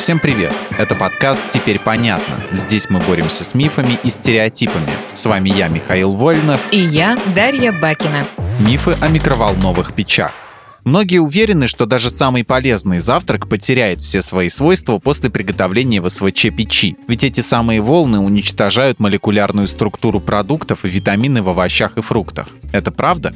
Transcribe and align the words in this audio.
Всем 0.00 0.18
привет! 0.18 0.54
Это 0.78 0.94
подкаст 0.94 1.50
«Теперь 1.50 1.78
понятно». 1.78 2.42
Здесь 2.52 2.88
мы 2.88 3.00
боремся 3.00 3.44
с 3.44 3.52
мифами 3.52 3.98
и 4.02 4.08
стереотипами. 4.08 4.90
С 5.12 5.26
вами 5.26 5.50
я, 5.50 5.68
Михаил 5.68 6.12
Вольнах. 6.12 6.58
И 6.72 6.78
я, 6.80 7.18
Дарья 7.34 7.70
Бакина. 7.70 8.26
Мифы 8.66 8.96
о 8.98 9.08
микроволновых 9.08 9.92
печах. 9.92 10.32
Многие 10.84 11.18
уверены, 11.18 11.68
что 11.68 11.84
даже 11.84 12.08
самый 12.08 12.44
полезный 12.44 12.98
завтрак 12.98 13.46
потеряет 13.46 14.00
все 14.00 14.22
свои 14.22 14.48
свойства 14.48 14.98
после 14.98 15.28
приготовления 15.28 16.00
в 16.00 16.08
СВЧ 16.08 16.46
печи. 16.56 16.96
Ведь 17.06 17.22
эти 17.22 17.42
самые 17.42 17.82
волны 17.82 18.20
уничтожают 18.20 19.00
молекулярную 19.00 19.68
структуру 19.68 20.18
продуктов 20.18 20.86
и 20.86 20.88
витамины 20.88 21.42
в 21.42 21.50
овощах 21.50 21.98
и 21.98 22.00
фруктах. 22.00 22.48
Это 22.72 22.90
правда? 22.90 23.34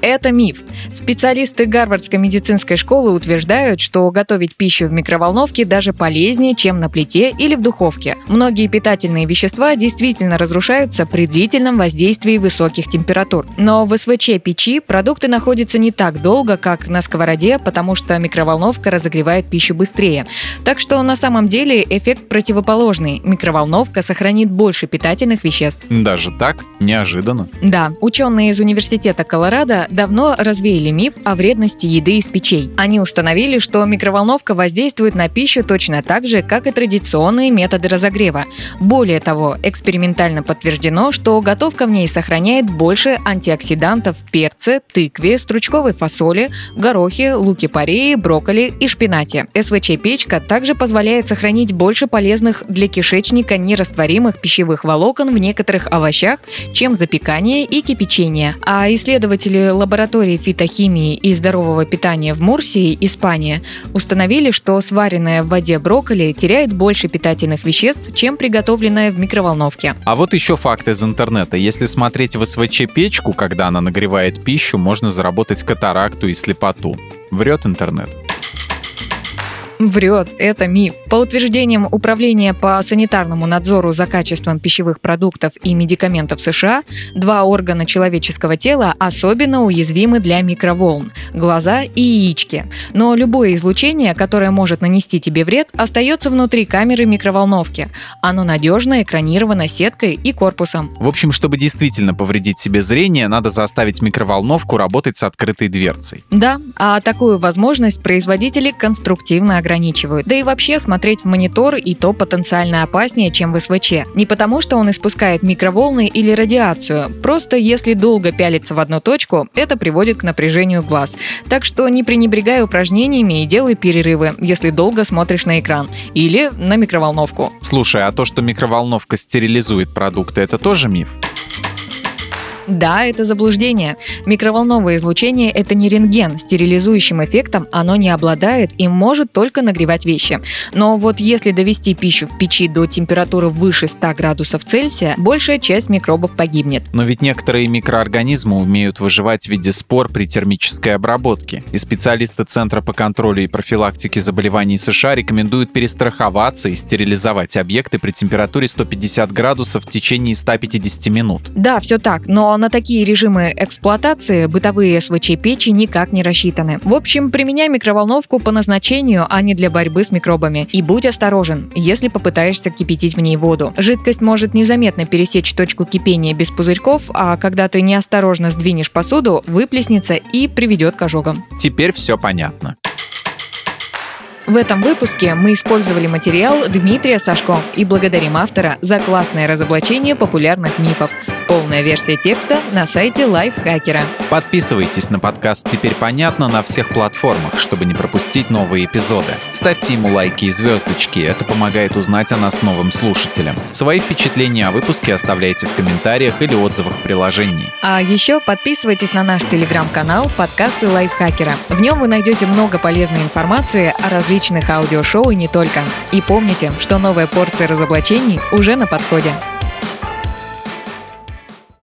Это 0.00 0.32
миф. 0.32 0.64
Специалисты 0.96 1.66
Гарвардской 1.66 2.18
медицинской 2.18 2.78
школы 2.78 3.12
утверждают, 3.12 3.80
что 3.80 4.10
готовить 4.10 4.56
пищу 4.56 4.86
в 4.86 4.92
микроволновке 4.92 5.66
даже 5.66 5.92
полезнее, 5.92 6.54
чем 6.54 6.80
на 6.80 6.88
плите 6.88 7.34
или 7.38 7.54
в 7.54 7.60
духовке. 7.60 8.16
Многие 8.28 8.66
питательные 8.66 9.26
вещества 9.26 9.76
действительно 9.76 10.38
разрушаются 10.38 11.04
при 11.04 11.26
длительном 11.26 11.76
воздействии 11.76 12.38
высоких 12.38 12.88
температур. 12.88 13.46
Но 13.58 13.84
в 13.84 13.94
СВЧ 13.94 14.40
печи 14.42 14.80
продукты 14.80 15.28
находятся 15.28 15.78
не 15.78 15.90
так 15.90 16.22
долго, 16.22 16.56
как 16.56 16.88
на 16.88 17.02
сковороде, 17.02 17.58
потому 17.58 17.94
что 17.94 18.18
микроволновка 18.18 18.90
разогревает 18.90 19.50
пищу 19.50 19.74
быстрее. 19.74 20.24
Так 20.64 20.80
что 20.80 21.02
на 21.02 21.14
самом 21.14 21.46
деле 21.46 21.84
эффект 21.88 22.26
противоположный. 22.30 23.20
Микроволновка 23.22 24.00
сохранит 24.00 24.50
больше 24.50 24.86
питательных 24.86 25.44
веществ. 25.44 25.84
Даже 25.90 26.30
так? 26.38 26.64
Неожиданно. 26.80 27.48
Да, 27.60 27.92
ученые 28.00 28.52
из 28.52 28.60
Университета 28.60 29.24
Колорадо 29.24 29.86
давно 29.90 30.34
развеяли 30.38 30.85
миф 30.90 31.14
о 31.24 31.34
вредности 31.34 31.86
еды 31.86 32.18
из 32.18 32.28
печей. 32.28 32.70
Они 32.76 33.00
установили, 33.00 33.58
что 33.58 33.84
микроволновка 33.84 34.54
воздействует 34.54 35.14
на 35.14 35.28
пищу 35.28 35.64
точно 35.64 36.02
так 36.02 36.26
же, 36.26 36.42
как 36.42 36.66
и 36.66 36.70
традиционные 36.70 37.50
методы 37.50 37.88
разогрева. 37.88 38.44
Более 38.80 39.20
того, 39.20 39.56
экспериментально 39.62 40.42
подтверждено, 40.42 41.12
что 41.12 41.40
готовка 41.40 41.86
в 41.86 41.90
ней 41.90 42.06
сохраняет 42.06 42.66
больше 42.66 43.18
антиоксидантов 43.24 44.16
в 44.16 44.30
перце, 44.30 44.80
тыкве, 44.92 45.38
стручковой 45.38 45.92
фасоли, 45.92 46.50
горохе, 46.76 47.34
луке-порее, 47.34 48.16
брокколи 48.16 48.72
и 48.78 48.88
шпинате. 48.88 49.46
СВЧ-печка 49.54 50.40
также 50.40 50.74
позволяет 50.74 51.26
сохранить 51.26 51.72
больше 51.72 52.06
полезных 52.06 52.64
для 52.68 52.88
кишечника 52.88 53.56
нерастворимых 53.56 54.40
пищевых 54.40 54.84
волокон 54.84 55.34
в 55.34 55.38
некоторых 55.38 55.88
овощах, 55.90 56.40
чем 56.72 56.94
запекание 56.94 57.64
и 57.64 57.80
кипячение. 57.80 58.54
А 58.64 58.92
исследователи 58.92 59.68
лаборатории 59.70 60.36
фитохимии 60.36 60.75
и 60.84 61.34
здорового 61.34 61.84
питания 61.84 62.34
в 62.34 62.40
Мурсии, 62.40 62.96
Испания, 63.00 63.62
установили, 63.94 64.50
что 64.50 64.80
сваренная 64.80 65.42
в 65.42 65.48
воде 65.48 65.78
брокколи 65.78 66.32
теряет 66.32 66.72
больше 66.72 67.08
питательных 67.08 67.64
веществ, 67.64 68.14
чем 68.14 68.36
приготовленная 68.36 69.10
в 69.10 69.18
микроволновке. 69.18 69.94
А 70.04 70.14
вот 70.14 70.34
еще 70.34 70.56
факт 70.56 70.88
из 70.88 71.02
интернета. 71.02 71.56
Если 71.56 71.86
смотреть 71.86 72.36
в 72.36 72.44
СВЧ-печку, 72.44 73.32
когда 73.32 73.68
она 73.68 73.80
нагревает 73.80 74.44
пищу, 74.44 74.78
можно 74.78 75.10
заработать 75.10 75.62
катаракту 75.62 76.28
и 76.28 76.34
слепоту. 76.34 76.96
Врет 77.30 77.66
интернет. 77.66 78.25
Врет, 79.78 80.28
это 80.38 80.66
миф. 80.66 80.94
По 81.10 81.16
утверждениям 81.16 81.88
Управления 81.90 82.54
по 82.54 82.82
санитарному 82.82 83.46
надзору 83.46 83.92
за 83.92 84.06
качеством 84.06 84.58
пищевых 84.58 85.00
продуктов 85.00 85.52
и 85.62 85.74
медикаментов 85.74 86.40
США, 86.40 86.82
два 87.14 87.44
органа 87.44 87.84
человеческого 87.84 88.56
тела 88.56 88.94
особенно 88.98 89.64
уязвимы 89.64 90.20
для 90.20 90.40
микроволн– 90.40 91.12
глаза 91.34 91.82
и 91.82 92.00
яички. 92.00 92.66
Но 92.94 93.14
любое 93.14 93.54
излучение, 93.54 94.14
которое 94.14 94.50
может 94.50 94.80
нанести 94.80 95.20
тебе 95.20 95.44
вред, 95.44 95.68
остается 95.76 96.30
внутри 96.30 96.64
камеры 96.64 97.04
микроволновки. 97.04 97.88
Оно 98.22 98.44
надежно 98.44 99.02
экранировано 99.02 99.68
сеткой 99.68 100.14
и 100.14 100.32
корпусом. 100.32 100.94
В 100.98 101.08
общем, 101.08 101.32
чтобы 101.32 101.58
действительно 101.58 102.14
повредить 102.14 102.58
себе 102.58 102.80
зрение, 102.80 103.28
надо 103.28 103.50
заставить 103.50 104.00
микроволновку 104.00 104.76
работать 104.76 105.16
с 105.16 105.22
открытой 105.22 105.68
дверцей. 105.68 106.24
Да, 106.30 106.58
а 106.76 107.00
такую 107.00 107.38
возможность 107.38 108.02
производители 108.02 108.70
конструктивно 108.70 109.58
ограничивают. 109.66 110.26
Да 110.26 110.36
и 110.36 110.44
вообще 110.44 110.78
смотреть 110.78 111.22
в 111.22 111.24
монитор 111.24 111.74
и 111.74 111.94
то 111.94 112.12
потенциально 112.12 112.84
опаснее, 112.84 113.32
чем 113.32 113.52
в 113.52 113.58
СВЧ. 113.58 114.06
Не 114.14 114.24
потому, 114.24 114.60
что 114.60 114.76
он 114.76 114.90
испускает 114.90 115.42
микроволны 115.42 116.06
или 116.06 116.30
радиацию, 116.30 117.10
просто 117.22 117.56
если 117.56 117.94
долго 117.94 118.30
пялиться 118.30 118.74
в 118.74 118.80
одну 118.80 119.00
точку, 119.00 119.48
это 119.54 119.76
приводит 119.76 120.18
к 120.18 120.22
напряжению 120.22 120.84
глаз. 120.84 121.16
Так 121.48 121.64
что 121.64 121.88
не 121.88 122.04
пренебрегай 122.04 122.62
упражнениями 122.62 123.42
и 123.42 123.46
делай 123.46 123.74
перерывы, 123.74 124.34
если 124.40 124.70
долго 124.70 125.04
смотришь 125.04 125.46
на 125.46 125.58
экран 125.58 125.88
или 126.14 126.50
на 126.56 126.76
микроволновку. 126.76 127.52
Слушай, 127.60 128.04
а 128.04 128.12
то, 128.12 128.24
что 128.24 128.42
микроволновка 128.42 129.16
стерилизует 129.16 129.92
продукты, 129.92 130.42
это 130.42 130.58
тоже 130.58 130.88
миф? 130.88 131.08
Да, 132.66 133.04
это 133.04 133.24
заблуждение. 133.24 133.96
Микроволновое 134.26 134.96
излучение– 134.96 135.50
это 135.52 135.74
не 135.74 135.88
рентген. 135.88 136.38
Стерилизующим 136.38 137.24
эффектом 137.24 137.66
оно 137.72 137.96
не 137.96 138.10
обладает 138.10 138.72
и 138.78 138.88
может 138.88 139.32
только 139.32 139.62
нагревать 139.62 140.04
вещи. 140.04 140.40
Но 140.72 140.96
вот 140.96 141.20
если 141.20 141.52
довести 141.52 141.94
пищу 141.94 142.26
в 142.26 142.38
печи 142.38 142.68
до 142.68 142.86
температуры 142.86 143.48
выше 143.48 143.86
100 143.86 144.14
градусов 144.14 144.64
Цельсия, 144.64 145.14
большая 145.16 145.58
часть 145.58 145.88
микробов 145.88 146.34
погибнет. 146.36 146.84
Но 146.92 147.04
ведь 147.04 147.22
некоторые 147.22 147.68
микроорганизмы 147.68 148.58
умеют 148.58 149.00
выживать 149.00 149.46
в 149.46 149.48
виде 149.48 149.72
спор 149.72 150.08
при 150.08 150.26
термической 150.26 150.94
обработке. 150.94 151.62
И 151.72 151.78
специалисты 151.78 152.44
Центра 152.44 152.80
по 152.80 152.92
контролю 152.92 153.42
и 153.42 153.46
профилактике 153.46 154.20
заболеваний 154.20 154.78
США 154.78 155.14
рекомендуют 155.14 155.72
перестраховаться 155.72 156.68
и 156.68 156.74
стерилизовать 156.74 157.56
объекты 157.56 157.98
при 157.98 158.10
температуре 158.10 158.68
150 158.68 159.32
градусов 159.32 159.84
в 159.84 159.88
течение 159.88 160.34
150 160.34 161.06
минут. 161.08 161.42
Да, 161.54 161.80
все 161.80 161.98
так, 161.98 162.26
но 162.26 162.55
на 162.56 162.70
такие 162.70 163.04
режимы 163.04 163.52
эксплуатации 163.56 164.46
бытовые 164.46 165.00
СВЧ-печи 165.00 165.70
никак 165.70 166.12
не 166.12 166.22
рассчитаны. 166.22 166.78
В 166.82 166.94
общем, 166.94 167.30
применяй 167.30 167.68
микроволновку 167.68 168.38
по 168.38 168.50
назначению, 168.50 169.26
а 169.28 169.42
не 169.42 169.54
для 169.54 169.70
борьбы 169.70 170.04
с 170.04 170.12
микробами. 170.12 170.68
И 170.72 170.82
будь 170.82 171.06
осторожен, 171.06 171.70
если 171.74 172.08
попытаешься 172.08 172.70
кипятить 172.70 173.16
в 173.16 173.20
ней 173.20 173.36
воду. 173.36 173.72
Жидкость 173.76 174.20
может 174.20 174.54
незаметно 174.54 175.04
пересечь 175.06 175.54
точку 175.54 175.84
кипения 175.84 176.34
без 176.34 176.50
пузырьков, 176.50 177.10
а 177.14 177.36
когда 177.36 177.68
ты 177.68 177.80
неосторожно 177.80 178.50
сдвинешь 178.50 178.90
посуду, 178.90 179.42
выплеснется 179.46 180.14
и 180.14 180.48
приведет 180.48 180.96
к 180.96 181.02
ожогам. 181.02 181.44
Теперь 181.58 181.92
все 181.92 182.16
понятно. 182.16 182.76
В 184.46 184.54
этом 184.54 184.80
выпуске 184.80 185.34
мы 185.34 185.54
использовали 185.54 186.06
материал 186.06 186.68
Дмитрия 186.68 187.18
Сашко 187.18 187.62
и 187.74 187.84
благодарим 187.84 188.36
автора 188.36 188.78
за 188.80 189.00
классное 189.00 189.48
разоблачение 189.48 190.14
популярных 190.14 190.78
мифов. 190.78 191.10
Полная 191.48 191.82
версия 191.82 192.16
текста 192.16 192.60
на 192.72 192.86
сайте 192.86 193.24
Лайфхакера. 193.24 194.04
Подписывайтесь 194.30 195.10
на 195.10 195.20
подкаст 195.20 195.68
«Теперь 195.70 195.94
понятно» 195.94 196.48
на 196.48 196.64
всех 196.64 196.88
платформах, 196.88 197.56
чтобы 197.58 197.84
не 197.84 197.94
пропустить 197.94 198.50
новые 198.50 198.86
эпизоды. 198.86 199.36
Ставьте 199.52 199.92
ему 199.92 200.12
лайки 200.12 200.46
и 200.46 200.50
звездочки, 200.50 201.20
это 201.20 201.44
помогает 201.44 201.96
узнать 201.96 202.32
о 202.32 202.36
нас 202.36 202.62
новым 202.62 202.90
слушателям. 202.90 203.54
Свои 203.70 204.00
впечатления 204.00 204.66
о 204.66 204.72
выпуске 204.72 205.14
оставляйте 205.14 205.68
в 205.68 205.74
комментариях 205.74 206.42
или 206.42 206.54
отзывах 206.54 206.94
в 206.94 207.02
приложении. 207.02 207.72
А 207.80 208.02
еще 208.02 208.40
подписывайтесь 208.40 209.12
на 209.12 209.22
наш 209.22 209.42
телеграм-канал 209.42 210.28
«Подкасты 210.36 210.88
Лайфхакера». 210.88 211.52
В 211.68 211.80
нем 211.80 212.00
вы 212.00 212.08
найдете 212.08 212.46
много 212.46 212.78
полезной 212.78 213.22
информации 213.22 213.94
о 214.04 214.10
различных 214.10 214.68
аудиошоу 214.68 215.30
и 215.30 215.36
не 215.36 215.46
только. 215.46 215.80
И 216.10 216.20
помните, 216.20 216.72
что 216.80 216.98
новая 216.98 217.28
порция 217.28 217.68
разоблачений 217.68 218.40
уже 218.50 218.74
на 218.74 218.88
подходе. 218.88 219.30